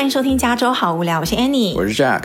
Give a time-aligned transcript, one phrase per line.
[0.00, 2.22] 欢迎收听加州好无聊，我是 Annie，我是 Jack。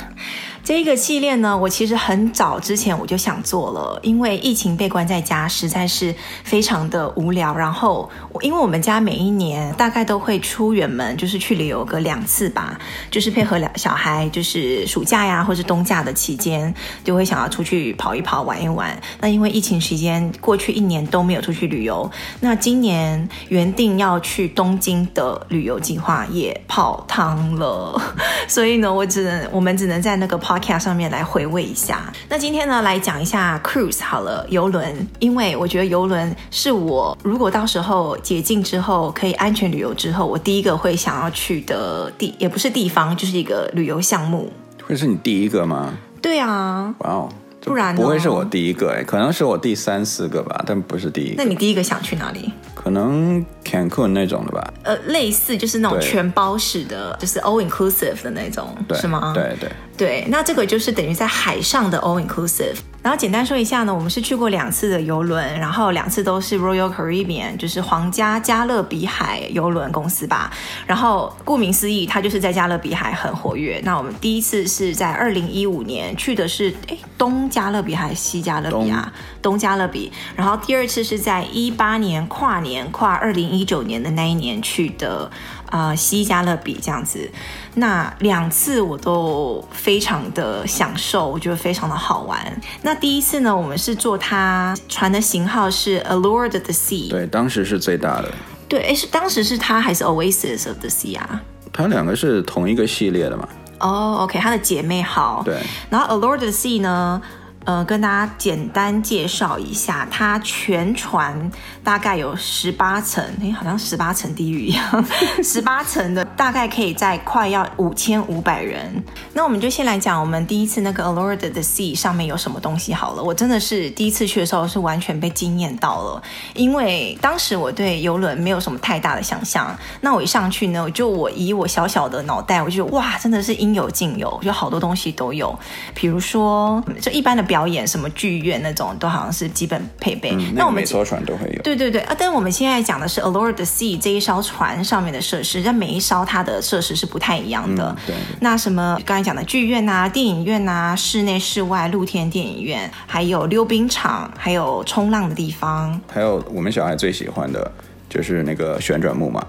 [0.66, 7.56] 这个系列呢，我其实很早之前我就想做了，因为疫情被关在家，实在是非常的无聊。
[7.56, 8.10] 然后，
[8.42, 12.80] 因为我们家每一年大概都会出远门，就是去旅游个两次吧，
[13.12, 16.74] 就是配合两小孩，就是暑假呀或是冬假的期间，
[17.04, 19.00] 就会想要出去跑一跑、玩一玩。
[19.22, 22.10] 那因为疫情时间过去一年都没有出去旅游，
[22.40, 28.02] 那今年原定要去东京的旅游计划也泡汤了，
[28.50, 32.12] 所以呢，我只能我们只能在那个泡 Podcast 上面来回味一下。
[32.30, 35.06] 那今天呢，来讲一下 cruise 好了，游轮。
[35.20, 44.50] 因为我觉得游轮是我如果到时候解禁之后可以安全旅游之后，我第一个会想要去的地，也不是地方，就是一个旅游项目。
[44.88, 45.94] 会是你第一个吗？
[46.22, 46.94] 对啊。
[47.00, 47.30] 哇哦，
[47.62, 51.44] 不然不会是我第一个哎，可能是我第三四个吧，但不是第一个。
[51.44, 52.54] 那你第一个想去哪里？
[52.86, 54.74] 可能 Cancun 那种的吧。
[54.84, 59.34] 呃，类似就是那种全包式的，就是 all inclusive 的那种，是吗？
[59.34, 59.72] 对对。
[59.98, 62.76] 对，那这个就是等于在海上的 all inclusive。
[63.06, 70.52] 然后简单说一下呢，我们是去过两次的游轮，然后两次都是 Royal Caribbean，就是皇家加勒比海游轮公司吧。
[70.88, 73.80] 然后顾名思义，它就是在加勒比海很活跃。
[73.84, 79.14] 那我们第一次是在二零一五年去的是诶东加勒比还是西加勒比啊？
[79.40, 80.12] 东，东加勒比。
[80.36, 85.30] 然后第二次是在一八年跨年跨二零一九年的那一年去的。
[85.68, 87.30] 啊、呃，西加勒比这样子，
[87.76, 92.40] 那两次我都非常的享受，我觉得非常的好玩。
[92.82, 98.32] 那第一次呢，我们是坐它船的型号是 Allure of the Sea，对，当时是最大的。
[98.68, 101.42] 对，哎，是当时是它还是 Oasis of the Sea 啊？
[101.72, 103.48] 它两个是同一个系列的嘛？
[103.80, 105.42] 哦、oh，OK，它的姐妹号。
[105.44, 107.22] 对，然后 Allure of the Sea 呢？
[107.66, 111.52] 呃，跟大家简单介绍一下，它全船
[111.84, 115.06] 大概有十八层，哎，好像十八层地狱一样，
[115.44, 119.04] 十八层的大概可以在快要五千五百人。
[119.34, 123.24] 那我们就先来讲，我们第一次那个 Alora the Sea 上面有什么东西好了。
[123.24, 126.22] 我真的是第一次去的时候是完全被惊艳到了，
[126.54, 129.76] 因为当时我对游轮没有什么太大的想象。
[130.02, 135.58] 那我一上去呢，就我以我小小的脑袋，我就哇，真的是应有尽有，就好多东西都有，
[135.96, 137.55] 比如说就一般的表。
[137.56, 140.32] 表演什么剧院那种都好像是基本配备。
[140.34, 141.62] 嗯、那我们每艘船都会有。
[141.62, 142.14] 对对对啊！
[142.20, 147.96] 但是我们现在讲的是 Allure of the Sea 这一艘船上面的设施，但每一艘它的设施是不太一样的。
[147.98, 148.16] 嗯、对，对。
[148.42, 157.72] 那什么刚才讲的剧院啊、电影院啊、室内、室外、露天电影院，还有溜冰场，还有冲浪的地方，还有我们小孩最喜欢的
[158.10, 159.42] 就是那个旋转木马。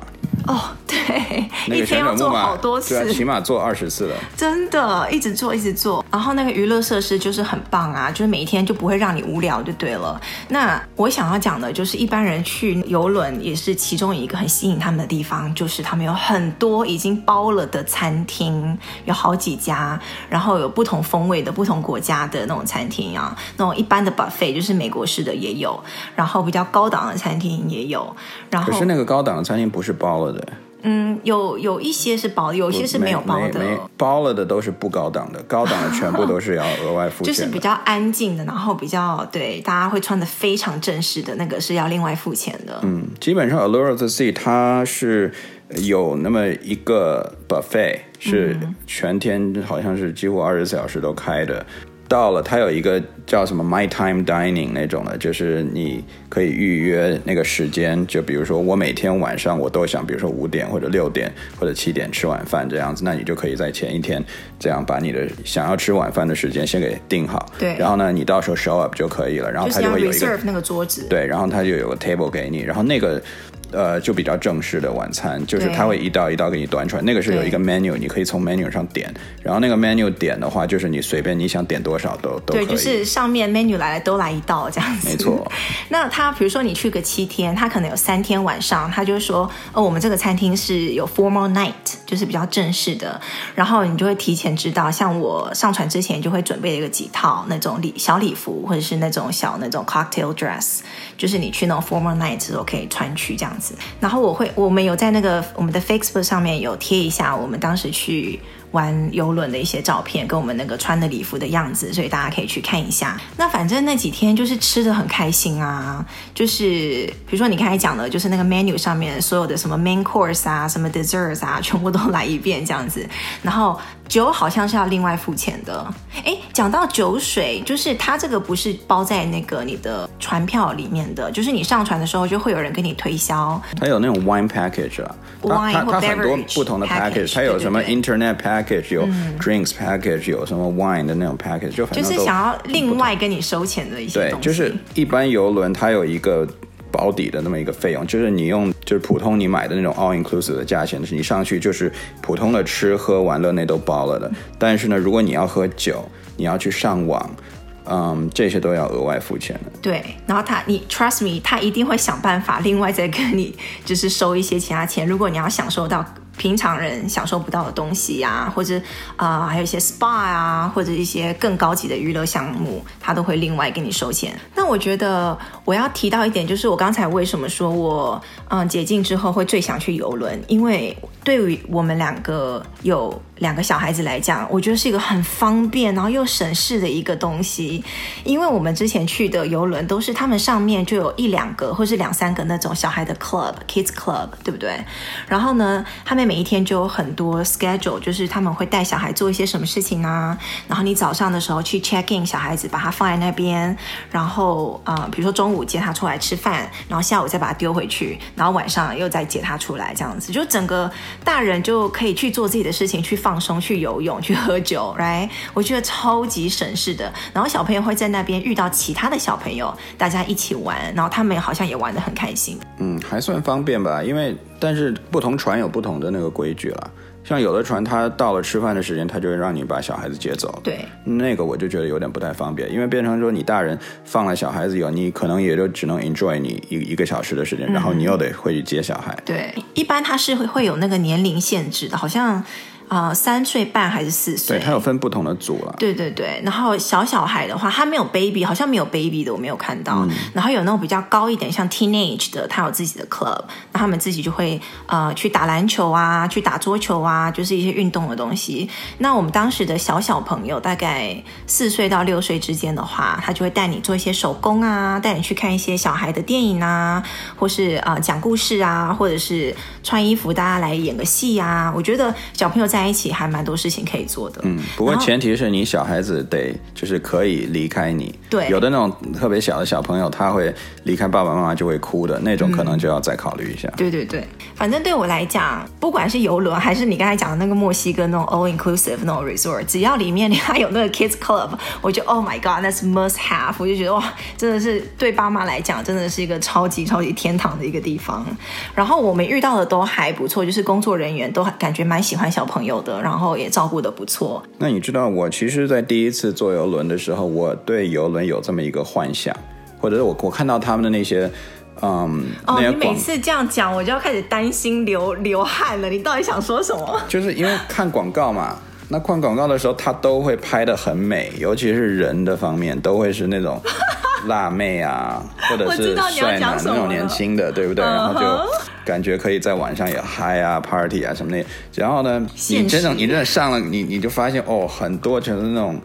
[0.46, 6.04] 哦，对，那个、一天要做好多次，对啊、起码做二十次了，真的，一直做，一直做。
[6.10, 10.20] 然后那个娱乐设施就是很棒啊，就是每一天就不会让你无聊，就对了。
[10.48, 19.98] 那我想要讲的就是，一般人去游轮也是其中一个很吸引他们的地方，就是他们有很多已经包了的餐厅，有好几家，
[20.28, 25.82] 然后有不同风味的、不同国家的那种餐厅啊，那种一般的 buffet 就是美国式的也有，
[26.14, 28.14] 然后比较高档的餐厅也有。
[28.50, 30.46] 然后可是那个高档的餐厅不是包了的。
[30.88, 33.60] 嗯，有有一些是包，有些是没有包的。
[33.96, 37.34] 包了的都是不高档的，高档的全部 都是要额外付钱。
[37.34, 42.78] 就是比较安静的，然后比较对大家会穿的非常正式的那个是要另外付钱的。
[42.82, 45.32] 嗯，基本上 Allure of the Sea 它是
[45.70, 51.66] 有那么一个 buffet，是全天好像是几乎二十四小时都开的。
[52.08, 58.06] 到了，它有一个叫什么 My Time Dining 那种的，就是你可以预约那个时间。
[58.06, 64.22] 就比如说，我每天晚上我都想，比如说五点或者六点或者七点吃晚饭这样子，那你就可以在前一天
[64.58, 67.44] 这样把你的想要吃晚饭的时间先给定好。
[67.58, 67.76] 对。
[67.76, 69.50] 然后呢，你到时候 show up 就可以了。
[69.50, 71.06] 然后它就会有一个、就是、那个桌子。
[71.08, 73.20] 对，然后它就有个 table 给你，然后那个。
[73.72, 77.02] 呃，就比较正式的晚餐，就是他会一道一道给你端出来。
[77.02, 79.12] 那个是有一个 menu，你可以从 menu 上点。
[79.42, 82.54] 然后那个 menu 点的话，就是你随便你想点多少都都。
[82.54, 85.08] 对，就是上面 menu 来了都来一道这样子。
[85.08, 85.50] 没错。
[85.90, 91.72] 那他比如说你去个七天，他可能有三天晚上，他就说哦，我们这个餐厅是有 formal night，
[92.06, 93.20] 就是比较正式的。
[93.54, 100.78] 然后你就会提前知道，像我上船之前就会准备一个几套那种礼小礼服，或者是那种小那种 cocktail dress，
[101.16, 103.74] 就是你去那种 formal night 时候可以穿去这样子。
[104.00, 108.38] 然后我会，我们有在那个我们的 Facebook 上面有贴一下，我们当时去
[108.76, 113.18] 玩游轮的一些照片，跟我们那个穿的礼服的样子，所以大家可以去看一下。
[113.38, 123.08] 那反正那几天就是吃的很开心啊，就是比如说你刚才讲的，就是那个 menu 上面所有的什么 main course 啊，什么 desserts 啊，全部都来一遍这样子。
[123.42, 125.86] 然后酒好像是要另外付钱的。
[126.24, 133.60] 哎，讲到酒水，就是它这个不是包在那个你的船票里面的，就是你上船的时候就会有人给你推销。
[133.80, 139.06] 它有那种 wine package 啊，wine 它它很多不同的 package，它有什么 internet package，有
[139.40, 144.36] drinks package，有什么 wine 的那种 package，就反正就是想要另外跟你收钱的一些东西。
[144.36, 146.46] 对，就是一般游轮它有一个
[146.90, 151.90] 保底的那么一个费用，就是你用就是普通你买的那种 all inclusive 的价钱，就是你上去就是
[152.20, 154.30] 普通的吃喝玩乐那都包了的。
[154.58, 157.30] 但是呢，如果你要喝酒，你要去上网。
[157.88, 159.70] 嗯，这些都要额外付钱的。
[159.80, 163.54] 对，然后他，你 trust me，他一定会想办法，另外再跟你
[163.84, 165.06] 就是收一些其他钱。
[165.06, 166.04] 如果你要享受到
[166.36, 168.80] 平常人享受不到的东西呀、或者
[169.16, 174.38] 啊、还有一些 SPA 啊，或者一些更高级的娱乐项目，他都会另外给你收钱。
[174.54, 183.22] 那我觉得我要提到一点，就是我刚才为什么说我嗯解禁之后会最想去游轮，因为对于我们两个有。
[183.38, 187.84] 两个小孩子来讲，我觉得是一个很方便，然后又省事的一个东西。
[188.24, 194.82] 因为我们之前去的游轮都是他们上面就有一两个或是两三个那种小孩的 club，kids club，对不对？
[195.28, 200.38] 然后呢，他们每一天就有很多 schedule，就是他们会带小孩做一些什么事情啊。
[200.66, 203.76] 然后你早上的时候去 check in 小孩子，把他放在那边，
[204.10, 210.90] 然后啊、比如说中午接他出来吃饭，然后下午再把他丢回去，然后晚上又再接他出来，这样子，就整个
[211.22, 213.14] 大人就可以去做自己的事情，去。
[213.26, 215.28] 放松，去游泳，去喝酒， right？
[215.52, 217.12] 我觉得超级省事的。
[217.32, 222.56] 然后小朋友会在那边遇到其他的小朋友，大家一起玩，然后他们好像也玩得很开心。
[222.78, 226.90] 嗯，还算方便吧，因为但是不同船有不同的那个规矩了。
[227.24, 230.60] 像有的船，它到了吃饭的时间，它就会让你把小孩子接走。
[230.62, 239.18] 对，那个我就觉得有点不太方便，因为变成说你大人放了小孩子以后，你可能也就只能 enjoy 你一一个小时的时间，嗯，然后你又得回去接小孩。
[239.24, 242.44] 对，一般它是会会有那个年龄限制的，好像。
[242.88, 244.58] 啊、呃，三岁半还是四岁？
[244.58, 245.74] 对，它有分不同的组了。
[245.78, 250.06] 对对对，然后小小孩的话，他没有 baby，好像没有 baby 的，我没有看到。
[250.06, 253.40] 嗯、然后有那种比较高一点，像 teenage 的，他有自己的 club，
[253.72, 258.68] 那他们自己就会呃去打篮球啊，去打桌球啊，就是一些运动的东西。
[258.98, 267.02] 那我们当时的小小朋友，大概四岁到六岁之间的话，他就会带你做一些手工啊，带你去看一些小孩的电影啊，
[267.36, 271.72] 或是啊、呃、讲故事啊，或者是穿衣服，大家来演个戏啊。
[271.74, 283.68] 我觉得小朋友在在一起还蛮多事情可以做的，嗯，不过前提是你小孩子得就是可以离开你，对，有的那种特别小的小朋友他会离开爸爸妈妈就会哭的那种，可能就要再考虑一下。
[283.68, 291.50] 嗯、对对对，反正对我来讲，不管是游轮还是你刚才讲的那个墨西哥那种 all inclusive 那种 resort，只要里面它有那个 kids club，
[291.80, 298.26] 我就 Oh my God，that's must have，我就觉得哇，真的是对爸妈来讲真的是一个超级超级天堂的一个地方。
[298.74, 302.65] 然后我们遇到的都还不错，就是工作人员都感觉蛮喜欢小朋友。
[302.66, 304.42] 有的，然后也照顾的不错。
[304.58, 309.34] 那你知道，我其实，在第一次坐游轮的时候，我对游轮有这么一个幻想，
[309.80, 311.30] 或者是我我看到他们的那些，
[311.80, 315.88] 嗯，哦，你每次这样讲，我就要开始担心流流汗了。
[315.88, 317.00] 你到底想说什么？
[317.08, 318.56] 就是因为看广告嘛，
[318.88, 323.60] 那看广告的时候，他都会拍的很美，尤其是人的方面，都会是那种
[324.26, 327.88] 辣妹啊，或者是帅男那种年轻的，对不对？Uh.
[327.88, 328.46] 然后就。
[328.86, 331.44] 感觉可以在晚上也嗨啊，party 啊什么的。
[331.74, 335.76] 然后呢，你真的你真的上了，你你就发现哦，很多全是那种，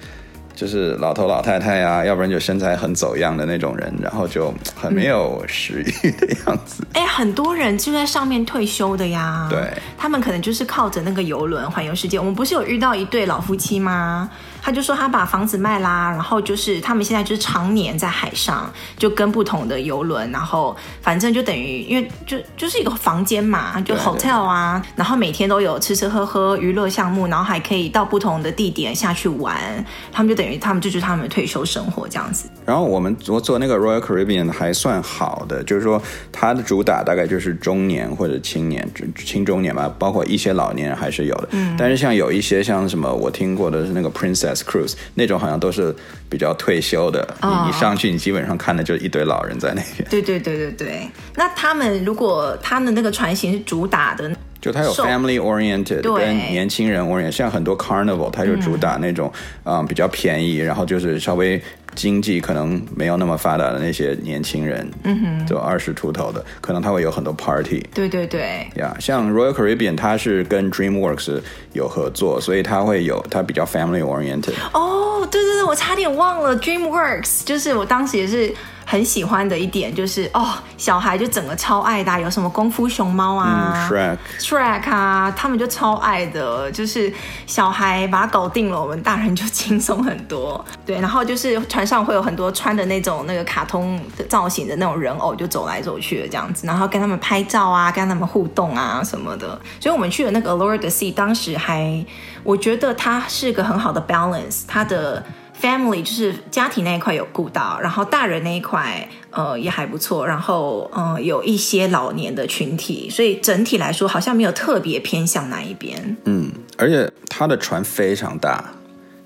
[0.54, 6.86] 就是老头老太太呀、啊，要不然就身材很走样的那种人，然后就很没有食欲的样子。
[6.94, 9.48] 哎、嗯，很多人就在上面退休的呀。
[9.50, 9.60] 对，
[9.98, 12.20] 他们可能就是靠着那个游轮环游世界。
[12.20, 14.30] 我们不是有遇到一对老夫妻吗？
[14.62, 32.48] 他就说他把房子卖啦，然后就是他们现在就是常年在海上，就跟不同的游轮，然后反正就等于因为就就是一个房间嘛，就 hotel 啊，然后每天都有吃吃喝喝娱乐项目，然后还可以到不同的地点下去玩，他们就等于他们就是他们的退休生活这样子。
[32.64, 36.00] 然后我们我做那个 Royal Caribbean 还算好的，就是说
[36.32, 41.48] 它的主打大概就是中年或者青年，青中年吧，包括一些老年人还是有的。
[41.52, 44.51] 嗯，但是像有一些像什么我听过的是那个 Princess。
[44.56, 45.96] Cruise 那种好像都是
[46.30, 47.68] 比较退休的，你、oh.
[47.68, 50.08] 你上去，你基本上看的就是一堆老人在那边。
[50.10, 51.10] 对对对对对。
[51.36, 59.32] 那他们如果他们那个船型是主打的，就它有 family oriented 跟年轻人 oriented，像很多 Carnival，它就主打那种
[59.64, 61.62] 嗯，嗯比较便宜，然后就是稍微
[61.96, 67.86] 经济可能没有那么发达的那些年轻人，嗯哼，就二十出头的，可能他会有很多 party。
[67.94, 71.42] 对对对，呀，yeah, 像 Royal Caribbean，它是跟 DreamWorks
[71.74, 74.54] 有合作，所以它会有它比较 family oriented。
[74.74, 78.54] 哦，对对对，我差点忘了 DreamWorks，就是我当时也是。
[78.92, 86.70] 很喜欢的一点就是哦，小孩就整个超爱的，有什么功夫熊猫啊、嗯、Shrek、Shrek 啊，他们就超爱的。
[86.74, 87.12] 就是
[87.48, 90.64] 小孩把它搞定了，我们大人就轻松很多。
[90.86, 99.58] 对，然后就是船上会有很多穿的那种那个卡通的造型的那种人偶，就走来走去的这样子，然后跟他们拍照啊，跟他们互动啊什么的。
[99.80, 102.06] 所以我们去的那个 Allure the Sea，当时还
[102.44, 105.24] 我觉得它是个很好的 balance，它的。
[105.62, 116.18] Family 就是家庭那一块有顾到，然后大人那一块呃也还不错，然后呃有一些老年的群体，所以整体来说好像没有特别偏向哪一边。
[116.26, 118.74] 嗯，而且它的船非常大，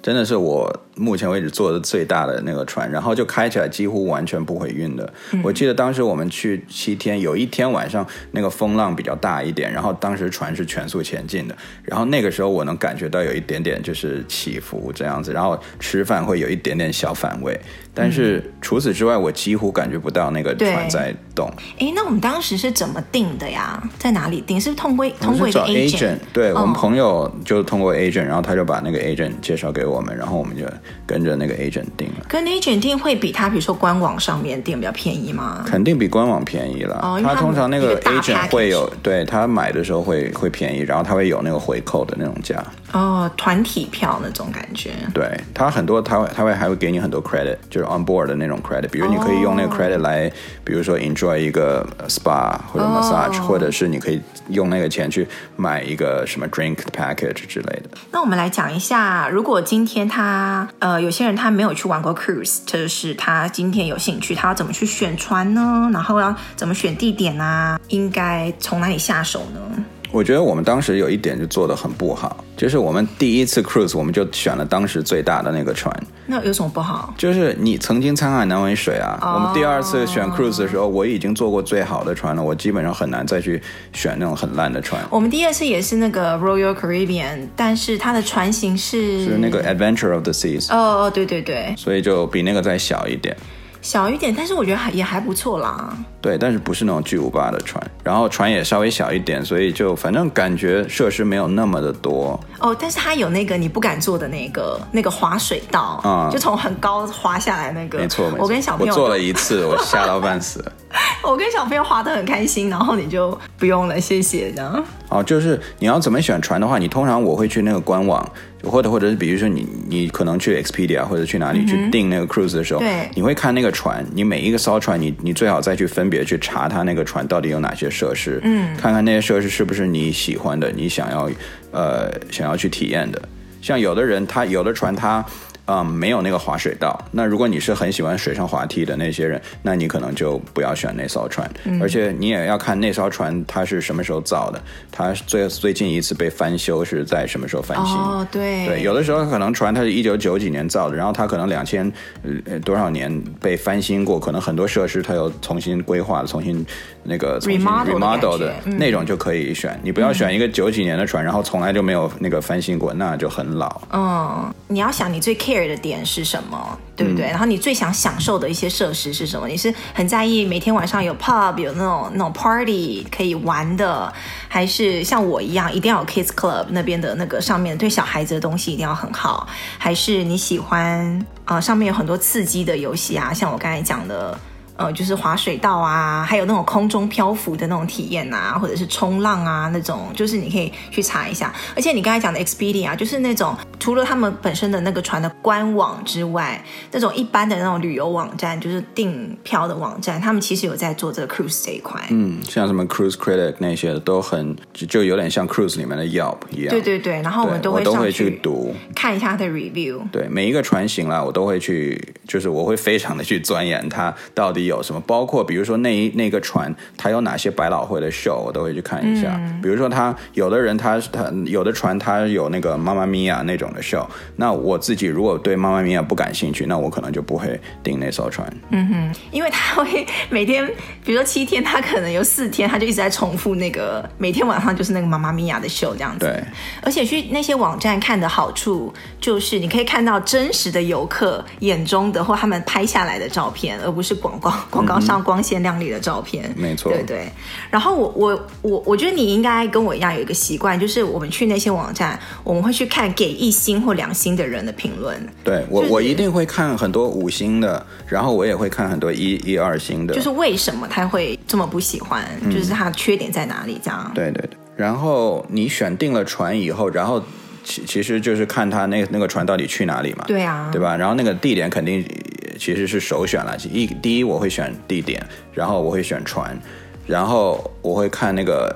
[0.06, 0.72] 真的是我。
[0.98, 5.14] 目前为止坐的最大的那个船，然后就开起来几乎完全不会晕的。
[5.34, 17.60] 嗯、我记得当时我们去七天，有一天晚上那个风浪比较大一点，然后当时船是全速前进的，然后那个时候我能感觉到有一点点就是起伏这样子，然后吃饭会有一点点小反胃，
[17.96, 21.50] 但是除此之外我几乎感觉不到那个船在动。
[21.80, 23.82] 哎，那我们当时是怎么定的呀？
[23.98, 24.62] 在哪里定？
[24.62, 26.18] 是不是通过通过一个 agent？
[26.34, 30.66] 对，我们朋友就通过 agent，然后他就把那个 agent 介绍给我们，然后我们就。
[31.08, 35.64] 跟着那个 agent 订了，跟 agent 订会比他比如说官网上面订比较便宜吗？
[35.64, 37.00] 肯定比官网便宜了。
[37.04, 42.64] 哦，他，他通常那个 agent 会有，对他买的时候会会便宜，然后他会有那个回扣的那种价。
[42.92, 44.94] 哦，团体票那种感觉。
[45.14, 50.32] 对他很多，他会他会还会给你很多 credit，就是 on board 的那种 credit，比如你可以用那个 credit 来，
[50.64, 57.90] 比如说 enjoy 一个 spa 或者 massage，哦，或者是你可以用那个钱去买一个什么 drink package 之类的。
[58.12, 65.90] 那我们来讲一下，如果今天他呃有些人他没有去玩过 cruise，就是他今天有兴趣，他要怎么去选船呢？
[65.94, 67.80] 然后要怎么选地点啊？
[67.90, 69.60] 应该从哪里下手呢？
[70.12, 75.94] 我觉得我们当时有一点就做得很不好，就是我们第一次 cruise 我们就选了当时最大的那个船。
[76.26, 77.14] 那有什么不好？
[77.18, 79.18] 就是你曾经沧海难为水啊。
[79.22, 79.36] Oh.
[79.36, 83.62] 我们第二次选 cruise 的时候，我已经坐过最好的船了，我基本上很难再去
[83.94, 85.02] 选那种很烂的船。
[85.10, 90.72] 我们第二次也是那个 Royal Caribbean，但是它的船型是是那个 Adventure of the Seas。
[90.72, 91.76] 哦哦，对对对。
[91.78, 93.36] 所以就比那个再小一点。
[93.86, 95.96] 小一点，但是我觉得还也还不错啦。
[96.20, 102.40] 对，但是不是那种巨无霸的船，然后船也稍微小一点，所以就反正感觉设施没有那么的多。
[102.58, 108.00] 哦，但是它有那个你不敢坐的那个那个滑水道，嗯，就从很高滑下来那个。
[108.00, 108.40] 没错，没错。
[108.42, 110.66] 我跟小朋友我坐了一次， 我吓到半死。
[111.22, 114.84] 我跟小朋友滑得很开心，然后你就不用了，谢谢这样。
[115.10, 118.28] 哦，就是你要怎么选船的话，你通常我会去那个官网。
[118.66, 131.30] 或者或者是比如说你你可能去 Expedia 或者去哪里去订那个 cruise 的时候，对，你会看那个船，你每一个艘船，你你最好再去分别去查它那个船到底有哪些设施，嗯，看看那些设施是不是你喜欢的，你想要
[131.72, 133.22] 呃想要去体验的。
[133.62, 135.26] 像有的人他有的船他。
[135.66, 137.00] 嗯，没有那个滑水道。
[137.12, 141.50] 那如果你是很喜欢水上滑梯的那些人，那你可能就不要选那艘船。
[141.64, 147.96] 嗯、而且你也要看那艘船它是什么时候造的，它最最近一次被翻修是在什么时候翻新。
[147.96, 148.68] 哦，对。
[148.68, 151.92] 对，有的时候可能船它是一九九几年造的，然后它可能两千
[152.48, 156.66] 呃多少年被翻新过，可能很多设施它又重新规划、重新
[157.08, 159.80] 那个 remodel 的、嗯、那种就可以选。
[159.84, 163.82] 你不要选一个九几年的船，然后从来就没有那个翻新过，那就很老。
[163.92, 167.28] 嗯，你要想你最 care 的点是什么，对不对？
[167.28, 169.48] 嗯、然后你最想享受的一些设施是什么？
[169.48, 174.12] 你是很在意每天晚上有 pub 有那种那种 party 可以玩的，
[174.48, 179.48] 还是像我一样一定要有 kids club 那边的那个上面对小孩子的东西一定要很好？
[179.78, 183.32] 还是你喜欢啊、呃、上面有很多刺激的游戏啊？
[183.32, 184.38] 像我刚才讲的。
[184.78, 191.54] 呃，就是滑水道啊，还有那种空中漂浮的那种体验啊，或者是冲浪啊那种，就是你可以去查一下。
[191.76, 202.02] 而且你刚才讲的 Expedia 啊，就是那种除了他们本身的那个船的官网之外，那种一般的那种旅游网站，就是订票的网站，他们其实有在做这个 cruise 这一块。
[202.10, 206.70] 嗯，像什么 Cruise Critic 那些的都很就，有点像 cruise 里面的 Yelp 一样。
[206.70, 210.02] 对对对，然后我们都会我都会去读看一下它的 review。
[210.12, 214.65] 对，每一个船型啦，我都会去，就是我会非常的去钻研它到底。
[214.66, 219.36] 会有什么，包括比如说那一那个船，它有哪些百老汇的秀，我都会去看一下。
[219.36, 224.08] 嗯、比如说他有的人他他有的船他有那个妈妈咪呀那种的秀，
[224.38, 228.52] 那我自己如果对妈妈咪呀不感兴趣，那我可能就不会订那艘船。
[228.72, 230.66] 嗯哼，因为他会每天，
[231.04, 236.26] 比如说七天，他可能有四天，他就一直在重复那个每天晚上就是那个妈妈咪呀的秀这样子。
[236.26, 236.44] 对，
[236.82, 246.46] 而且去那些网站看的好处就是你可以看到真实的游客眼中的或他们拍下来的照片，而不是广告广告上光鲜亮丽的照片。
[246.56, 247.30] 嗯、没错，对对。
[247.70, 255.16] 然后我我我我觉得你应该跟我一样有一个习惯，就是我们去那些网站，我们会去看给一星或两星的人的评论。
[255.44, 260.14] 对我、就是、我一定会看很多五星的，然后我也会看很多一一二星的。
[260.14, 262.26] 就是为什么他会这么不喜欢？
[262.42, 263.80] 嗯、就是他缺点在哪里？
[263.84, 264.12] 这样。
[264.14, 264.58] 对对对。
[264.76, 267.24] 然后你选定了船以后，然后
[267.64, 270.26] 其其实就是看他那那个船到底去哪里嘛。
[270.28, 270.70] 对啊。
[270.72, 270.96] 对吧？
[270.96, 272.06] 然后那个地点肯定
[272.58, 273.56] 其实是首选了。
[273.72, 276.58] 一第一我会选地点，然后我会选船，
[277.06, 278.74] 然后我会看那个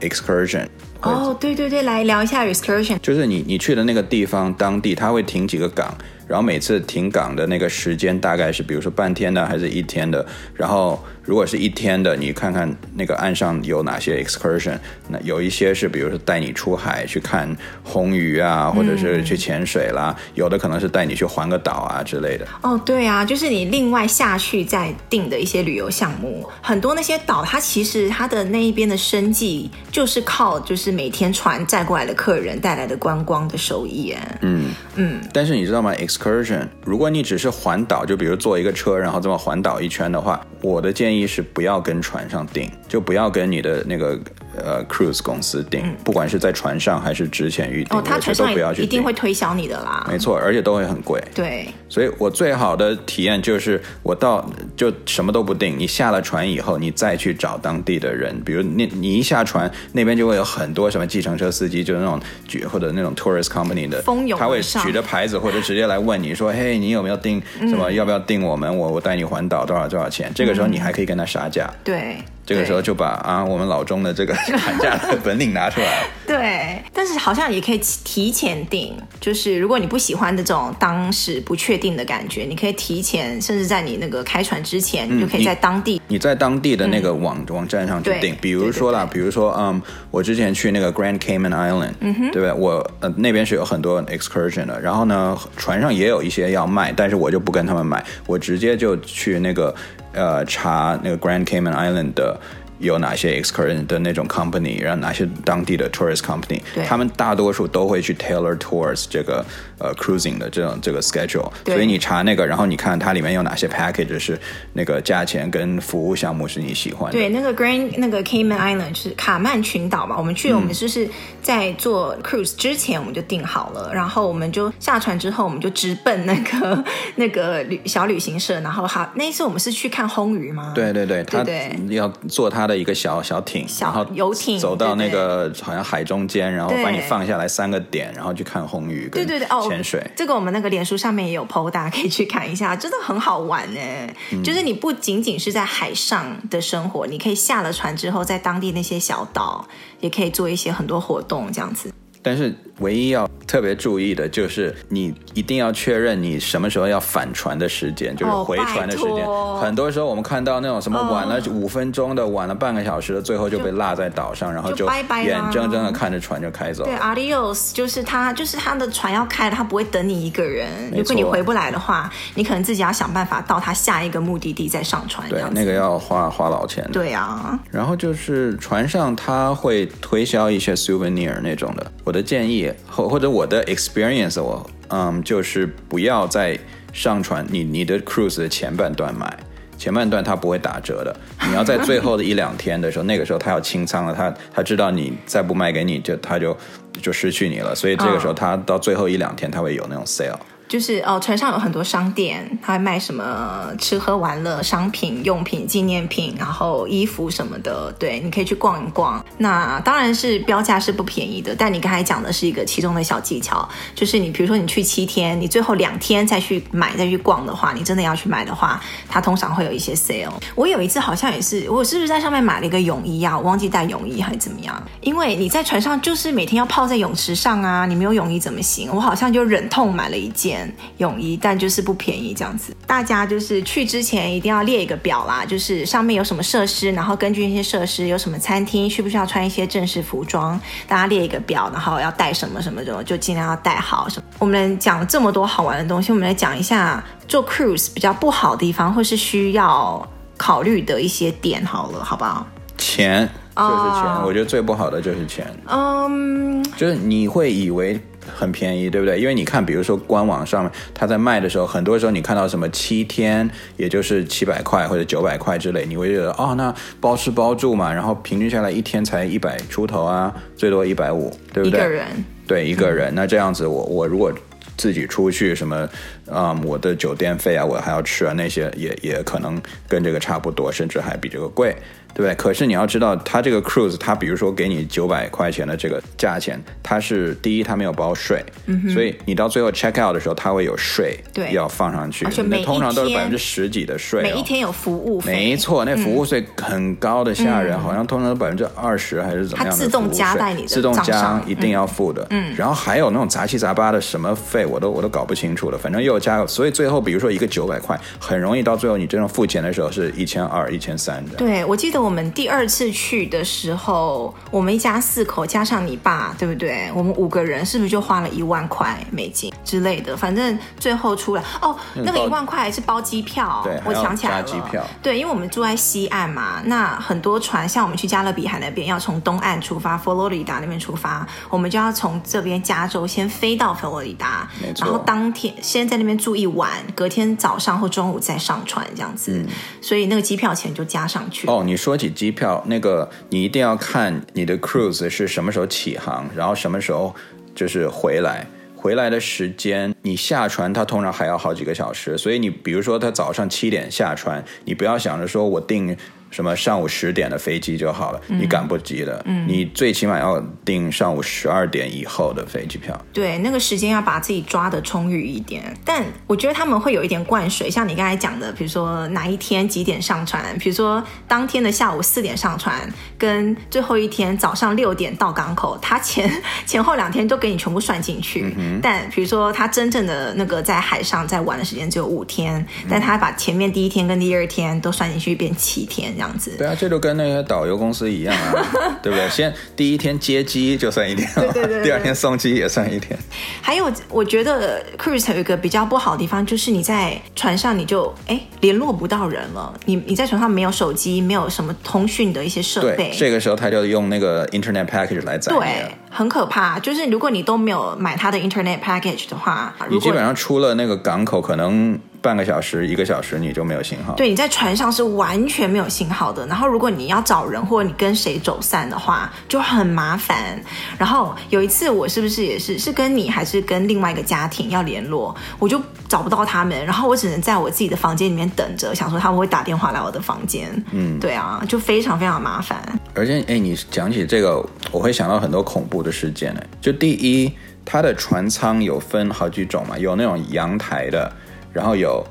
[0.00, 0.66] excursion。
[1.00, 2.98] 哦，对对对，来聊一下 excursion。
[2.98, 5.96] 就是你你去的那个地方，当地他会停几个港。
[6.26, 10.26] 然后每次停港的那个时间大概是，比如说半天的还是一天的。
[10.52, 14.78] 然后如果是一天的，你看看那个岸上有哪些 excursion。
[15.08, 17.54] 那有一些是，比如说带你出海去看
[17.84, 20.16] 红鱼啊，或者是去潜水啦。
[20.16, 22.48] 嗯、有的可能是带你去环个岛啊之类的。
[22.62, 34.16] 哦，对啊，就是你另外下去再定的一些旅游项目，很多那些岛，它其实它的那一边的生计就是靠就是每天船载过来的客人带来的观光的收益。
[34.40, 35.20] 嗯嗯。
[35.34, 44.18] 但是你知道吗？excursion，如果你只是环岛，就比如坐一个车，然后这么环岛一圈的话，我的建议一是不要跟船上订，就不要跟你的那个。
[44.64, 50.06] 呃，cruise 公司订，嗯、不管是在船上还是之前预订，哦，他船上一定会推销你的啦。
[50.10, 51.22] 没错，而且都会很贵。
[51.34, 67.90] 对，所以我最好的体验就是我到就什么都不定，你下了船以后，你再去找当地的人，比如你你一下船，那边就会有很多什么计程车司机，就是那种举或者那种 tourist company 的， 蜂拥他会举着牌子或者直接来问你说，嘿，你有没有订什么？
[67.90, 68.76] 嗯、要不要订我们？
[68.76, 70.30] 我我带你环岛多少多少钱？
[70.34, 71.68] 这个时候你还可以跟他杀价。
[71.82, 72.16] 对。
[72.48, 76.06] 这个时候就把啊我们老钟的这个 砍价的本领拿出来了。
[76.26, 88.34] 对，但是好像也可以提前订，就是如果你不喜欢这种当时不确定的感觉，你可以提前，甚至在你那个开船之前，嗯、你就可以在当地，你，你在当地的那个网、嗯、网站上去订。
[88.34, 92.52] 对比如说啦，对对对，比如说嗯，我之前去那个 Grand Cayman Island，嗯哼，对不对？
[92.52, 99.74] 我呃那边是有很多 excursion 的，然后呢船上也有一些要卖，但是我就不跟他们买，我直接就去那个。
[100.17, 102.39] 呃，查那个 Grand Cayman Island 的
[102.78, 109.44] 有哪些 excursion 的那种 company，然后哪些当地的 tourist company，对他们大多数都会去 tailor tours 这个。
[109.80, 114.36] 呃，cruising 的这种这个 schedule，对所以你查那个，然后你看它里面有哪些 package 是
[114.72, 117.16] 那个价钱跟服务项目是你喜欢的。
[117.16, 121.08] 对，那个 Grand 那个 Cayman Island 是卡曼群岛嘛，我们去，嗯、我们就是
[121.40, 130.72] 在做 cruise 之前我们就订好了，然后我们就下船之后我们就直奔那个 那个旅小旅行社，然后好，那一次我们是去看红鱼吗？
[130.74, 131.44] 对对对，他
[131.90, 139.08] 要做他的一个小小艇，小游艇，走到那个好像海中间，然后把你放下来三个点，然后去看红鱼。
[139.08, 139.66] 对对对，哦。
[139.68, 144.14] 潜水，这个我们那个脸书上面也有 po，大家可以去看一下，真的很好玩哎！
[144.32, 149.66] 嗯、就是你不仅仅是在海上的生活，你可以下了船之后，在当地那些小岛
[150.00, 151.92] 也可以做一些很多活动，这样子。
[152.20, 159.24] 但是唯一要特别注意的就是，你一定要确认你什么时候要返船的时间，就是回船的时间。
[159.26, 164.86] 哦、很多时候我们看到那种什么晚了五分钟的，哦、晚了半个小时的，最后就被落在岛上，然后就
[165.24, 166.90] 眼睁睁的看着船就开走了。
[166.90, 170.68] 对，Adios，就是他，就是他的船要开了，他不会等你一个人。
[170.94, 175.28] 如果你回不来的话，你可能自己要想办法到他下一个目的地再上船。
[175.28, 176.88] 对，那个要花花老钱。
[176.92, 177.58] 对啊。
[177.70, 181.90] 然后就是船上他会推销一些 souvenir 那种的。
[182.04, 186.58] 我的建议或或者我的 experience，我嗯，就是不要再
[186.92, 189.38] 上传你你的 cruise 的前半段买，
[189.76, 191.14] 前半段它不会打折的。
[191.46, 196.56] 你要在最后的一两天的时候，那个时候它要清仓了，它它知道你再不卖给你就它就
[197.00, 200.38] 就失去你了，所以这个时候它到最后一两天它会有那种 sale。
[200.68, 209.24] 就是哦，船上有很多商店，他会卖什么吃喝玩乐商品、用品、纪念品，然后衣服什么的，对，你可以去逛一逛。
[209.38, 218.78] 那当然是标价是不便宜的，但你刚才讲的是一个其中的小技巧，就是你比如说你去七天，你最后两天再去买再去逛的话，你真的要去买的话，
[219.08, 220.32] 它通常会有一些 sale。
[220.54, 223.34] 我有一次好像也是，我是不是在上面买了一个泳衣啊？
[223.34, 224.82] 我忘记带泳衣还是怎么样？
[225.00, 228.90] 因为你在船上就是每天要泡在泳池上啊，你没有泳衣怎么行？
[228.92, 230.57] 我好像就忍痛买了一件。
[230.58, 232.74] 件泳衣，但就是不便宜这样子。
[232.86, 244.08] 大家就是去之前一定要列一个表啦，就是上面有什么设施，然后根据那些设施有什么餐厅，需不需要穿一些正式服装，大家列一个表，然后要带什么什么的，就尽量要带好。
[244.08, 244.26] 什么？
[244.38, 252.46] 我们讲了这么多好玩的东西，我们来讲一下做 cruise 比较不好的地方，或是需要考虑的一些点，好了，好不好？
[252.76, 255.44] 钱就是钱，oh, 我觉得最不好的就是钱。
[255.66, 258.00] 嗯，um, 就是你会以为
[258.34, 259.18] 很便宜，对不对？
[259.18, 271.78] 因为你看，比如说官网上面他在卖的时候，很多时候你看到什么七天，也就是七百块或者九百块之类，你会觉得哦，那包吃包住嘛，然后平均下来一天才一百出头啊，最多一百五，对不对？
[271.78, 272.06] 一个人。
[272.46, 273.12] 对，一个人。
[273.12, 274.32] 嗯、那这样子我，我我如果
[274.76, 275.88] 自己出去，什么
[276.30, 281.76] 啊、嗯，我的酒店费啊，我还要吃啊，那些也也可能跟这个差不多，甚至还比这个贵。
[282.14, 282.34] 对不对？
[282.34, 292.26] 可是你要知道，它这个 cruise，它比如说给你九百块钱的这个价钱，它是第一，它没有包税，嗯、所以你到最后 check out 的时候，它会有税，对，要放上去。
[292.46, 295.32] 那通常都是百分之十几的税、哦，每一天有服务费。
[295.32, 299.76] 没错，那服务费很高的吓人，嗯、好像通常都百分之二十还是怎么样的？
[299.78, 302.26] 它自动加在你的自动加，一定要付的。
[302.30, 305.78] 嗯，然后还有那种杂七杂八的什么费，我都我都搞不清楚了。
[305.78, 311.36] 反正又加，所以最后比如说一个九百块，很容易到最后你真正付钱的时候是一千二、一千三的。
[311.36, 312.88] 对，我记得我们第二次。
[312.98, 316.90] 去的时候，我们一家四口加上你爸，对不对？
[316.94, 320.16] 我们五个人是不是就花了一万块美金之类的？
[320.16, 324.82] 反正最后出来哦，那个一万块是包机票，对，我想起来了，机票。
[325.02, 339.46] 对，因为我们住在西岸嘛，那很多船像我们去加勒比海那边，要从东岸出发，佛罗里达那边出发，我们就要从这边加州先飞到佛罗里达，然后当天先在那边住一晚，隔天早上或中午再上船这样子，嗯、
[339.82, 341.46] 所以那个机票钱就加上去。
[341.48, 342.62] 哦，你说起机票。
[342.66, 347.14] 那个你一定要看你的 cruise 是什么时候起航，然后什么时候
[347.54, 355.96] 就是回来，回来的时间你下船，它通常还要好几个小时，所以你比如说他早上七点下船，你不要想着说我订。
[356.30, 359.22] 什么上午十点的飞机就好了，嗯、你赶不及的。
[359.26, 362.98] 嗯，你最起码要订上午十二点以后的飞机票。
[363.12, 365.74] 对，那个时间要把自己抓的充裕一点。
[365.84, 376.30] 但我觉得他们会有一点灌水，像你刚才讲的，比如说哪一天几点上船，比如说当天的下午四点上船，跟最后一天早上六点到港口，他前
[376.66, 378.54] 前后两天都给你全部算进去。
[378.58, 378.80] 嗯。
[378.82, 386.14] 但比如说他真正的那个在海上在玩的时间只有五天，嗯、但他把前面第一天跟第二天都算进去，变七天。
[386.18, 388.66] 这样子，对啊，这就跟那些导游公司一样啊，
[389.00, 389.28] 对不对？
[389.30, 393.16] 先第一天接机就算一天，对对对对， 第二天送机也算一天。
[393.62, 405.58] 还有，我觉得 cruise 有一个比较不好的地方，就是你在船上你就哎联络不到人了，你你在船上没有手机，没有什么通讯的一些设备，对，这个时候他就用那个 internet package 来载你。
[405.60, 406.80] 对，很可怕。
[406.80, 411.98] 就是如果你都没有买他的 internet package 的话，你基本上出了那个港口可能。
[412.28, 414.12] 半个小时、一个小时，你就没有信号。
[414.12, 416.46] 对，你在船上是完全没有信号的。
[416.46, 420.62] 然后，如果你要找人或者你跟谁走散的话，就很麻烦。
[420.98, 430.68] 然后有一次，我是不是也是是跟你还是跟另外一个家庭要联络，我就找不到他们，然后我只能在我自己的房间里面等着，想说他们会打电话来我的房间。
[430.90, 432.78] 嗯，对啊，就非常非常麻烦。
[433.14, 434.62] 而且，哎，你讲起这个，
[434.92, 436.60] 我会想到很多恐怖的事件呢。
[436.78, 437.50] 就第一，
[437.86, 441.32] 它的船舱有分好几种嘛，有那种阳台的。
[441.78, 442.26] 然后有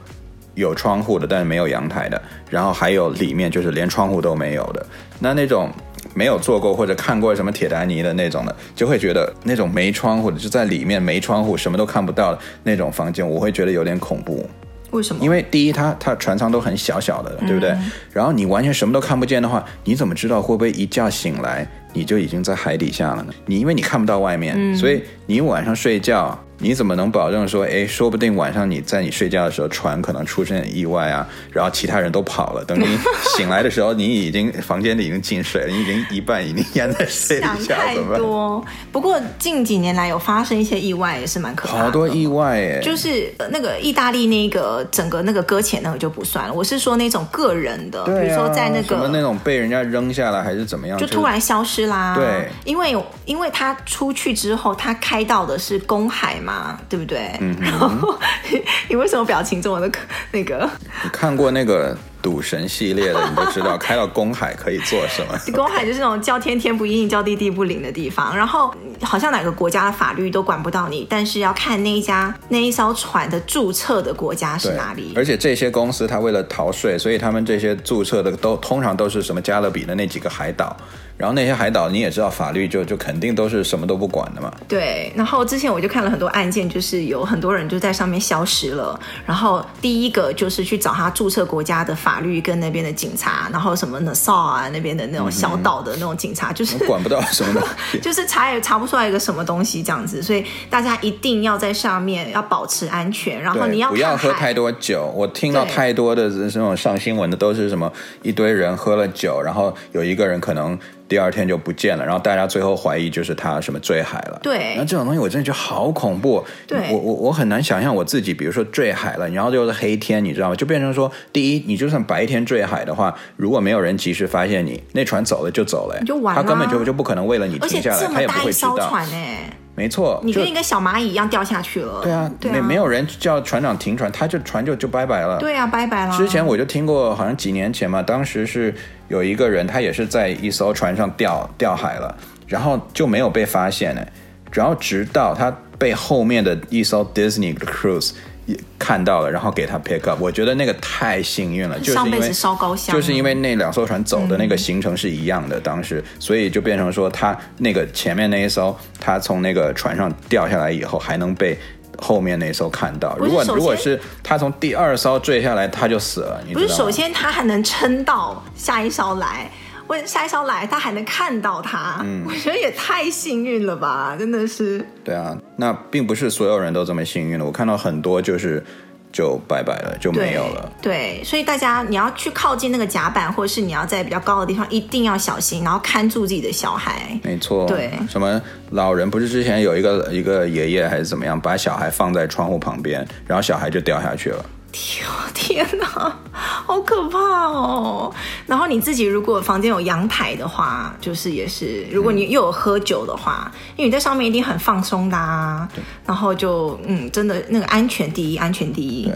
[0.56, 4.86] 有窗户的，但是没有阳台的，然后还有里面就是连窗户都没有的。
[5.20, 5.72] 那那种
[6.14, 14.46] 没有坐过或者看过什么铁达尼的那种的，就会觉得那种没窗户的，就在里面没窗户，什么都看不到的那种房间，我会觉得有点恐怖。
[14.92, 15.24] 为什么？
[15.24, 17.70] 因为第一，它它船舱都很小小的，对不对？
[17.70, 23.34] 嗯、然后你完全什么都看不见的话，你怎么知道会不会一觉醒来你就已经在海底下了呢？
[23.46, 26.38] 你因为你看不到外面，嗯、所以你晚上睡觉。
[26.60, 32.98] 你怎么能保证说，哎，说不定晚上你在你睡觉的时候，船可能出现意外啊，然后其他人都跑了，等你
[33.36, 38.64] 醒来的时候，你已经房间里已经进水了，你已经一半已经淹在水里下，想太多。
[38.92, 41.84] 不过近几年来有发生一些意外，也是蛮可怕的。
[41.84, 52.16] 好多意外哎，就是那个意大利那个整个那个搁浅那个就不算了，我是说那种个人的，啊，比如说在那个什么那种被人家扔下来还是怎么样，就突然消失啦。
[52.16, 56.47] 对，因为因为他出去之后，他开到的是公海嘛，
[56.90, 57.32] 对不对？
[57.40, 58.18] 嗯，然后
[58.90, 59.92] 你为什么表情这么的
[60.32, 60.70] 那个？
[61.04, 65.38] 你看过那个赌神系列的，你就知道，开到公海可以做什么？
[65.54, 68.36] 公海就是那种叫天天不应，叫地地不灵的地方。
[68.36, 75.14] 然后好像哪个国家的法律都管不到你，但是要看那一家那一艘船的注册的国家是哪里。
[75.16, 80.76] 而且这些公司他为了逃税，所以他们这些注册的都通常都是什么加勒比的那几个海岛。
[81.18, 84.54] 然后那些海岛你也知道，法律就就肯定都是什么都不管的嘛。
[84.68, 85.12] 对。
[85.16, 89.00] 然后之前我就看了很多案件，就是有很多人就在上面消失了。
[89.26, 97.68] 然后第一个就是去找他注册国家的法律跟那边的警察，然后什么 Nassau 啊那边的那种小岛的那种警察，嗯、就是管不到什么的，
[98.00, 100.22] 就是查也查不出来一个什么东西这样子。
[100.22, 105.12] 所以大家一定要在上面要保持安全，然后你要不要喝太多酒。
[105.16, 110.78] 我听到太多的这种上新闻的都是什么一堆人喝了酒，然后有一个人可能。
[111.08, 114.40] 第二天就不见了，然后大家最后怀疑就是他什么坠海了。
[114.44, 116.44] 对，那这种东西我真的觉得好恐怖。
[116.68, 120.56] 对，我我我很难想象我自己，比如说坠海了，然后就是黑天，你知道吗？
[120.56, 128.90] 就变成说，第一，你就算白天坠海的话，如果没有人及时发现你，那船走了就走了，你就完了，他根本就就不可能为了你停下来，他也不会知道。
[128.90, 132.02] 船哎，没错，你跟一个小蚂蚁一样掉下去了。
[132.02, 135.38] 对啊，没、啊、没有人叫船长停船，他就船就就拜拜了。
[135.38, 136.18] 对啊，拜拜了。
[136.18, 138.74] 之前我就听过，好像几年前嘛，当时是。
[139.10, 142.14] 有一个人，他也是在一艘船上掉掉海了，
[142.46, 144.06] 然后就没有被发现呢。
[144.52, 148.12] 然后直到他被后面的一艘 Disney 的 cruise
[148.78, 150.22] 看到了，然后给他 pick up。
[150.22, 161.58] 我觉得那个太幸运了，就是因为烧高香，就是因为那两艘船走的那个行程是一样的，嗯、当时所以就变成说他那个前面那一艘，他从那个船上掉下来以后还能被。
[162.00, 166.40] 后面那艘看到，如果如果是他从第二艘坠下来，他就死了。
[166.54, 169.50] 不是，首先他还能撑到下一艘来，
[169.88, 172.00] 问下一艘来，他还能看到他。
[172.04, 174.86] 嗯，我觉得也太幸运了吧，真的是。
[175.04, 177.46] 对啊，那并不是所有人都这么幸运的。
[177.46, 178.64] 我看到很多就是。
[179.10, 180.70] 就拜拜了，就没有了。
[180.80, 181.18] 对。
[181.18, 187.18] 对，所以大家你要去靠近那个甲板，或者是你要在比较高的地方，一定要小心，然后看住自己的小孩。
[187.24, 187.66] 没错。
[187.66, 187.90] 对。
[188.10, 188.40] 什么
[188.72, 194.46] 老人不是之前有一个一个爷爷还是怎么样，把小孩放在窗户旁边，然后小孩就掉下去了。
[195.34, 198.14] 天天哪，好可怕哦！
[198.46, 205.68] 然后你自己如果房间有阳台的话，就是也是，如果你又有喝酒的话，嗯、因为你在上面一定很放松的啊。
[206.06, 209.06] 然后就嗯，真的那个安全第一，安全第一。
[209.06, 209.14] 对。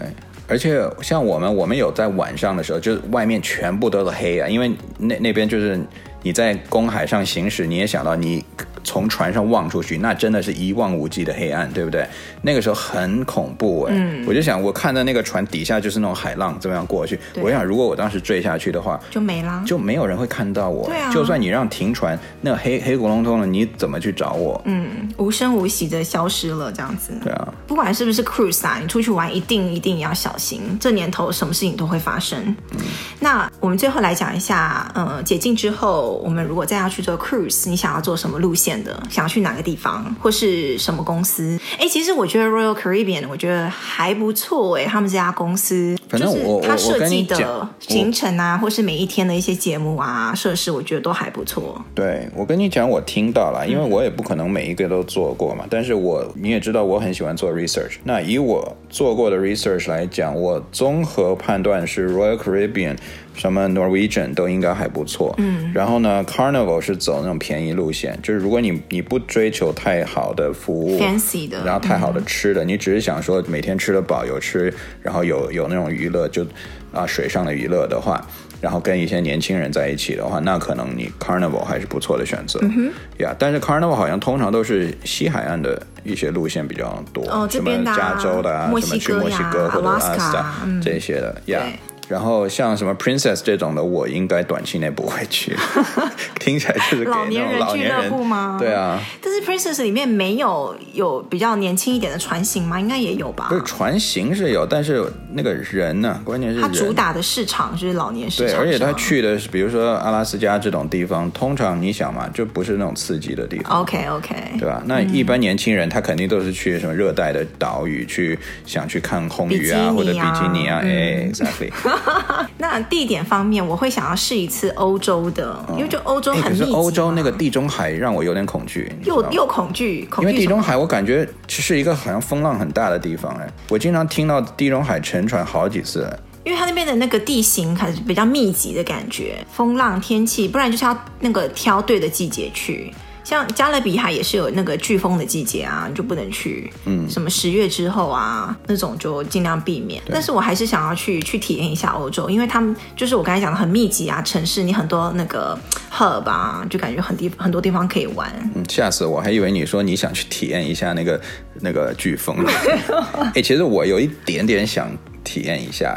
[0.48, 5.80] 而且像我们，我们有在晚上的时候，就是外面全部都是黑啊，因为那那边就是
[6.22, 8.44] 你在公海上行驶，你也想到你。
[8.84, 12.06] 从船上望出去，那真的是一望无际的黑暗，对不对？
[12.42, 20.86] 那个时候很恐怖哎，嗯，我就想，我看到那个船底下就是那种海浪这么样过去，我想如果我当时坠下去的话，就没了，就没有人会看到我。
[20.86, 24.60] 对啊，就算你让停船，那黑黑咕隆咚的，你怎么去找我？
[24.64, 27.12] 嗯，无声无息的消失了，这样子。
[27.22, 32.38] 对啊，不管是不是 cruise 啊，你出去玩一定一定要小心，这年头什么事情都会发生。
[32.72, 32.80] 嗯，
[33.20, 39.00] 那我们最后来讲一下，呃，解禁之后，我们如果再要去做 cruise，你想要做什么路线的？
[39.08, 39.52] 想要去哪？
[39.52, 41.60] 哪个地方或是什么公司？
[41.78, 51.84] 哎，其实我觉得 Royal Caribbean 我觉得还不错哎，他们这家公司，反正我他设计的行程啊，或是每一天的一些节目啊、设施，我觉得都还不错。
[51.94, 55.64] 对，我跟你讲，我听到了，因为我也不可能每一个都做过嘛。
[55.64, 57.96] 嗯、但是我你也知道，我很喜欢做 research。
[58.04, 62.96] 那以我做过的 research 来讲，我综合判断是 Royal Caribbean。
[63.34, 76.46] 什么 Norwegian 都应该还不错，嗯，然后呢，Carnival 是走那种便宜路线，就是如果你你不追求太好的服务，fancy 的，然后太好的吃的，嗯、你只是想说每天吃得饱有吃，然后有有那种娱乐，就
[76.92, 78.24] 啊水上的娱乐的话，
[78.60, 82.86] 然后跟一些年轻人在一起的话，那可能你 Carnival 还是不错的选择，嗯哼，
[83.22, 91.72] 呀，yeah, 但是 Carnival 好像通常都是西海岸的一些路线比较多，哦，这边的、啊、什么加州的啊，什么去墨西哥或者阿拉斯加这些的，呀、嗯。
[91.72, 91.91] Yeah.
[92.08, 95.56] 然后像什么 Princess 这种的，我应该短期内不会去。
[96.40, 98.56] 听起来就是老年人俱乐部吗？
[98.58, 99.00] 对啊。
[99.22, 102.78] 但是 Princess 里面没有有比较年轻一点的船型吗？
[102.78, 103.46] 应该也有吧。
[103.48, 106.20] 不是船型是有，但是那个人呢？
[106.24, 108.58] 关键是他主打的市场就是老年市场。
[108.58, 113.80] 对，而且他去的是比如说阿拉斯加这种地方，通常你想嘛，就不是那种刺激的地方。
[113.80, 114.82] OK OK，对吧？
[114.86, 120.80] 那一般年轻人他肯定都是去什么热带的岛屿去，想去看红鱼啊，啊或者比基尼啊。
[120.82, 121.70] 哎，Exactly。
[122.58, 126.64] 那地点方面，我会想要试一次欧洲的，因为就欧洲很密集。
[126.64, 130.30] 可是欧洲那个地中海让我有点恐惧，又又恐惧，恐惧。
[130.30, 136.08] 因为地中海我感觉是一个好像风浪很大的地方哎，我经常听到地中海沉船好几次。
[136.44, 142.92] 因为它那边的那个地形还是比较密集的感觉，风浪天气，不然就是要那个挑对的季节去。
[143.24, 146.72] 像加勒比海也是有那个飓风的季节啊，你就不能去。
[146.86, 150.02] 嗯，什么十月之后啊，那种就尽量避免。
[150.10, 155.58] 但是我还是想要去去体验一下欧洲，因为他们就是我刚才讲的很密集啊，城市你很多那个
[155.92, 158.30] hub 啊，就感觉很地很多地方可以玩。
[158.54, 161.20] 嗯，吓死我还以为你说你想去体验一下那个
[161.60, 162.36] 那个飓风。
[163.22, 164.90] 哎、欸，其实我有一点点想
[165.22, 165.96] 体验一下，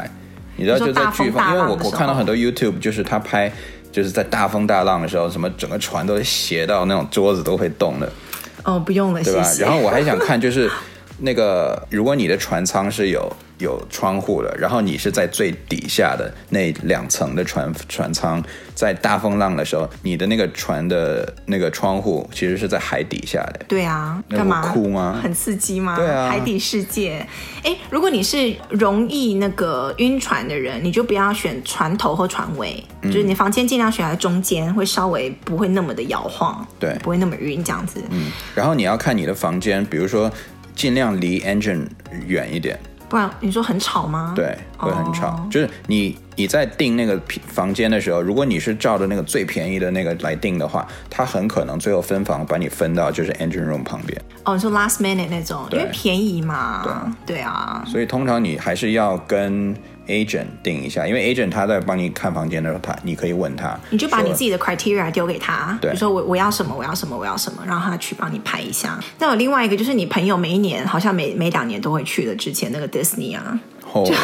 [0.56, 3.52] 你知道就在飓风，因为我我看到很多 YouTube 就是他拍。
[3.96, 8.12] 就是在大风大浪的时候，什么整个船都斜到那种桌子都会动的。
[8.62, 9.42] 哦，不用了，对吧？
[9.42, 9.62] 谢谢。
[9.64, 10.70] 然后我还想看，就是
[11.18, 13.32] 那个，如果你的船舱是有。
[13.58, 18.42] 有窗户的，然后你是在最底下的那两层的船船舱，
[18.74, 23.64] 在大风浪的时候，你的那个船的那个窗户其实是在海底下的。
[23.66, 24.60] 对啊，干嘛？
[24.74, 25.18] 哭吗？
[25.22, 25.96] 很刺激吗？
[25.96, 27.26] 对啊，海底世界。
[27.64, 38.02] 哎，如果你是容易那个晕船的人，你就不要选船头和船尾，嗯、就是你房间尽量选在中间，会稍微不会那么的摇晃，对，不会那么晕这样子。
[38.10, 40.30] 嗯，然后你要看你的房间，比如说
[40.76, 41.88] 尽量离 engine
[42.28, 42.78] 远一点。
[43.08, 44.32] 不然你说很吵吗？
[44.34, 45.28] 对，会很吵。
[45.28, 45.50] Oh.
[45.50, 54.20] 就是你你在订那个房间的时候，如果你是照着那个最便宜的那个来订的话，它很可能最后分房把你分到就是 engine room 旁边。
[54.44, 57.14] 哦，你说 last minute 那种，因为便宜嘛。
[57.26, 57.84] 对，对啊。
[57.86, 59.74] 所以通常你还是要跟。
[60.06, 68.98] Agent 定一下，因为 agent 他在帮你看房间的时候，他你可以问他，你就把你自己的 criteria 丢给他，对，比如说我我要什么，我要什么，我要什么，让他去帮你拍一下。
[69.18, 73.58] 那有另外一个就是你朋友每一年好像每每两年都会去的，之前那个 Disney 啊
[73.92, 74.08] ，oh.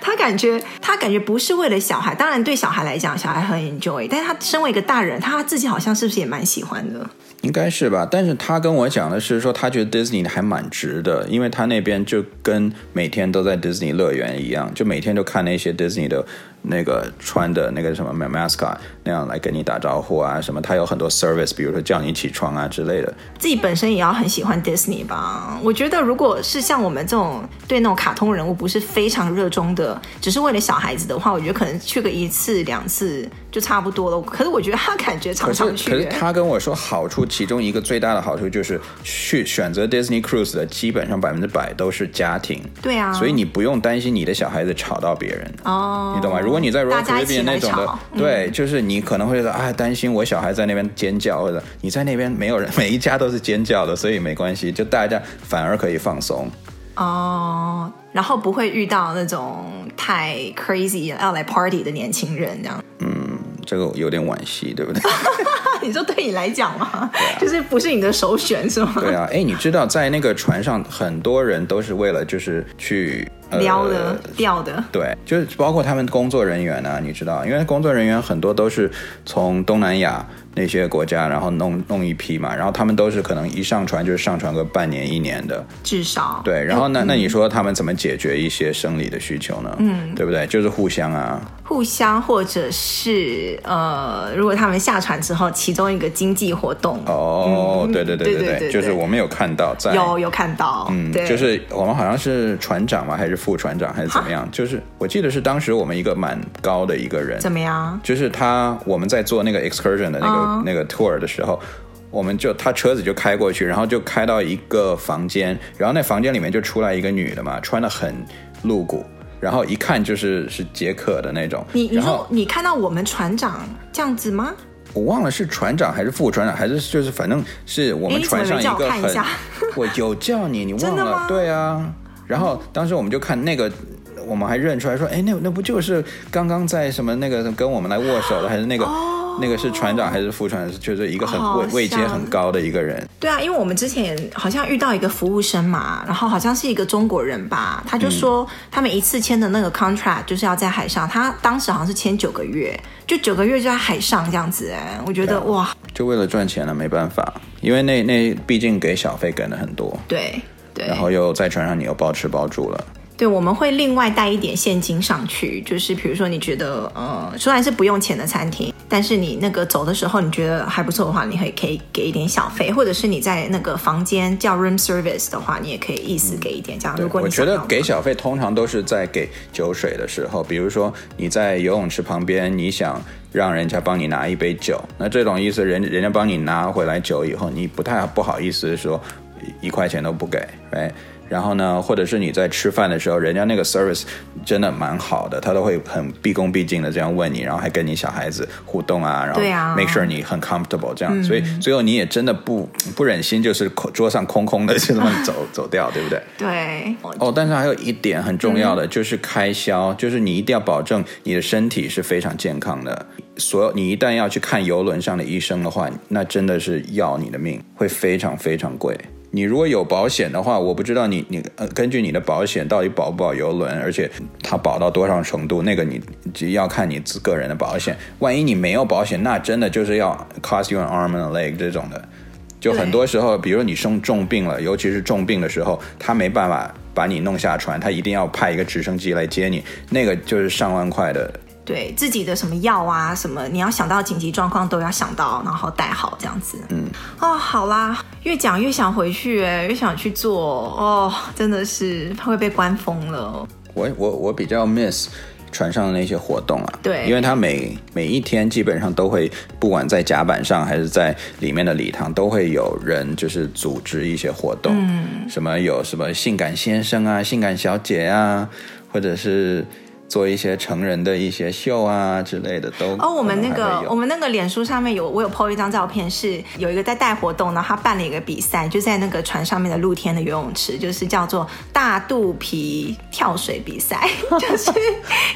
[0.00, 7.08] 他感觉他感觉不是为了小孩，当然对小孩来讲，小孩很 enjoy，但是他身为一个大人，他自己好像是不是也蛮喜欢的？
[7.42, 16.26] 应该是吧，但是他跟我讲的是说，他觉得 Disney 还蛮值的，因为他那边就跟每天都在 Disney 乐园一样，就每天都看那些 Disney 的。
[16.68, 23.14] 那个穿的那个什么 mascot 那样来跟你打招呼啊，什么他有很多 service，比如说叫你起床啊之类的。
[23.38, 25.58] 自己本身也要很喜欢 Disney 吧？
[25.62, 34.20] 我觉得如果是像我们这种对那种卡通人物不是非常热衷的，只是为了小孩子的话，我觉得可能去个一次两次就差不多了。
[34.22, 35.90] 可是我觉得他感觉常常去。
[35.90, 42.60] 可是，可是他跟我说好处，其中一个最大的好处就是去选择 Disney Cruise 的基本上百分之百都是家庭。
[42.82, 43.12] 对啊。
[43.12, 45.54] 所以你不用担心你的小孩子吵到别人。
[45.64, 46.14] 哦。
[46.16, 46.40] 你懂吗？
[46.40, 56.50] 如果你在 Royal Caribbean 那种的，对，就是你可能会说啊，担心我小孩在那边尖叫，或者你在那边没有人，每一家都是尖叫的，所以没关系，就大家反而可以放松。
[56.96, 62.82] 哦，然后不会遇到那种太 crazy 要来 party 的年轻人这样。
[63.00, 65.02] 嗯，这个有点惋惜，对不对？
[65.82, 67.10] 你说对你来讲吗？
[67.38, 68.94] 就是不是你的首选是吗？
[68.98, 73.28] 对啊，哎，你知道在那个船上，很多人都是为了就是去。
[73.60, 78.90] 撩的，钓的，对，就是包括他们工作人员呢、啊，你知道，因为工作人员很多都是
[79.24, 80.26] 从东南亚
[80.56, 86.40] 那些国家，然后弄弄一批嘛，然后他们都是可能一上船就是上船个半年一年的，至少。
[86.42, 89.76] 对，然后那、嗯、那你说他们怎么解决一些生理的需求呢？
[89.78, 90.46] 嗯，对不对？
[90.46, 91.40] 就是互相啊。
[91.62, 104.48] 互相，或者是呃，如果他们下船之后，其中一个经济活动哦，嗯、对对对对对，对对对就是我们有看到在有有看到，嗯，对就是我们好像是船长嘛，还是副船长，还是怎么样？
[104.52, 107.98] 就是我记得是当时我们一个蛮高的一个人，怎么样？
[108.00, 111.60] 就是他我们在做那个 excursion 的那个、哦、那个 tour 的时候，
[112.10, 118.14] 我们就他车子就开过去，然后就开到一个房间，然后那房间里面就出来一个女的嘛，穿的很
[118.62, 119.04] 露骨。
[119.38, 121.64] 然后一看就是是杰克的那种。
[121.72, 124.54] 你你说你看到我们船长这样子吗？
[124.94, 129.14] 我忘了是船长还是副船长，还是就是反正是我们船上一个很。
[129.74, 131.26] 我有叫你，你忘了？
[131.28, 131.92] 对啊。
[132.26, 133.70] 然后当时我们就看那个，
[134.26, 138.86] 我们还认出来说，哎，那那不就是刚刚在什么那个跟我们来握手的，还是那个？
[138.86, 140.80] 哦那个是船长还是副船长？
[140.80, 143.06] 就是一个很位位阶很高的一个人。
[143.18, 154.70] 对啊，因为我们之前好像遇到一个服务生嘛，然后好像是一个中国人吧，他就说他们一次签的那个 contract 就是要在海上，他当时好像是签九个月，就九个月就在海上这样子。
[154.70, 160.40] 哎，我觉得哇，就为了赚钱了，没办法，因为那那毕竟给小费给了很多，对
[160.74, 162.84] 对，然后又在船上你又包吃包住了。
[163.16, 176.94] 对，我们会另外带一点现金上去，就是比如说你觉得，呃，虽然是不用钱的餐厅，但是你那个走的时候你觉得还不错的话，你可以可以给一点小费，或者是你在那个房间叫 room service 的话，你也可以意思给一点这样。
[177.00, 183.02] 如果你我觉得给小费通常都是在给酒水的时候，比如说你在游泳池旁边，你想
[183.32, 189.00] 让人家帮你拿一杯酒，那这种意思人人家帮你拿回来酒以后，你不太不好意思说
[189.62, 190.92] 一块钱都不给，哎。
[191.28, 194.02] 然后呢，或者是你在吃饭的时候，人家那个 service
[194.44, 199.40] 真的蛮好的，他都会很毕恭毕敬的这样问你，然后还跟你小孩子互动啊，然后
[199.76, 206.22] make sure 你很 comfortable 这样，嗯、所以最后你也真的不不忍心就是桌上空空的就这么走走掉，对不对？
[206.38, 206.96] 对。
[207.18, 213.06] 哦，但是还有一点很重要的、嗯、就是开销，就是你一定要保证你的身体是非常健康的。
[213.38, 218.98] 所有你一旦要去看游轮上的医生的话，那真的是要你的命，会非常非常贵。
[219.32, 224.10] 你如果有保险的话，我不知道你你呃根据你的保险到底保不保邮轮，而且
[224.42, 226.00] 它保到多少程度，那个你
[226.32, 227.96] 只要看你自个人的保险。
[228.20, 232.08] 万一你没有保险，那真的就是要 cost you an arm and a leg 这种的。
[232.58, 241.30] 就很多时候，比如你生重病了，尤其是重病的时候，他没办法把你弄下船，他一定要派一个直升机来接你，那个就是上万块的。
[241.66, 246.56] 对自己的什么药啊，什么你要想到紧急状况都要想到，然后带好这样子。
[246.68, 246.84] 嗯，
[247.20, 250.40] 哦，好啦，越讲越想回去，哎，越想去做，
[250.78, 253.46] 哦，真的是怕会被关疯了。
[253.74, 255.08] 我我我比较 miss
[255.50, 259.28] 船上的那些活动啊，对，因为他每每一天基本上都会，
[259.58, 268.48] 不管在甲板上还是在里面的礼堂，都会有人就是组织一些活动，嗯，什么有什么性感先生啊，性感小姐啊，
[268.92, 269.66] 或者是。
[270.08, 284.70] 做一些成人的一些秀啊之类的都哦，我们那个我们那个脸书上面有我有 po 一张照片，是有一个在带活动，然后他办了一个比赛，就在那个船上面的露天的游泳池，就是叫做大肚皮跳水比赛， 就是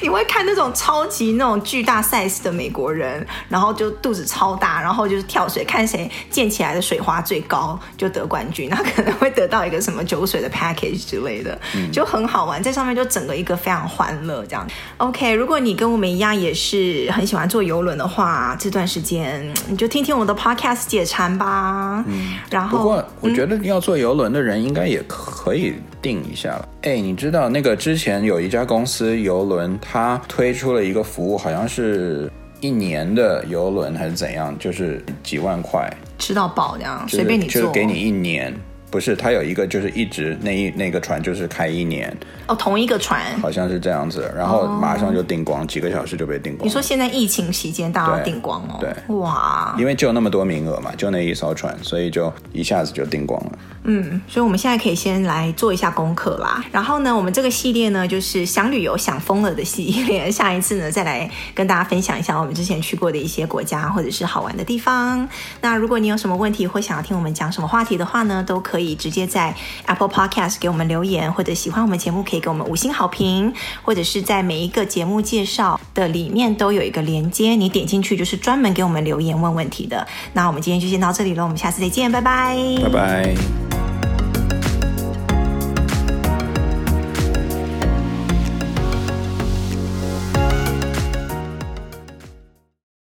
[0.00, 11.58] 你会看那种超级那种巨大 size 的美国人，然后就肚子超大，然后就是跳水，看谁溅起来的水花最高就得冠军，那可能会得到一个什么酒水的 package 之类的，
[11.92, 14.59] 就很好玩，在上面就整个一个非常欢乐这样。
[14.98, 22.04] OK，如果你跟我们一样也是很喜欢坐游轮的话，这段时间你就听听我的 Podcast 解馋吧。
[22.06, 26.68] 嗯，然后不过我觉得要坐游轮的人应该也可以定一下了。
[26.82, 32.30] 哎、嗯，你知道那个之前有一家公司游轮，它推出了一个服务，好像是
[32.61, 38.54] 一年的游轮还是怎样，就是几万块吃到饱这样，随便你坐，就是给你一年。
[38.91, 42.14] 不是，他有一个就是一直那一那个船就是开一年
[42.49, 46.66] 哦，同一个船好像是这样子，然后马上就订光，哦、几个小时就被订光。
[46.66, 48.78] 你说现在疫情期间大家订光哦？
[48.80, 53.53] 对，哇，因为就那么多名额嘛，就那一艘船，所以就一下子就订光了。
[53.84, 56.62] 嗯，所以我们现在可以先来做一下功课啦。
[56.70, 65.26] 然后呢，我们这个系列呢就是想旅游想疯了的系列，下一次呢再来跟大家分享一下我们之前去过的一些国家或者是好玩的地方。
[65.62, 69.55] 那如果你有什么问题或想要听我们讲什么话题的话呢，都可可以直接在。
[69.87, 73.53] Apple Podcast 给我们留言，或者喜欢我们节目可以给我们五星好评，
[73.83, 80.07] 或者是在每一个节目介绍的里面都有一个连接，你点进去就是专门给我们留言问问题的。
[80.33, 83.80] 那我们今天就先到这里了，我们下次再见，拜拜，拜拜。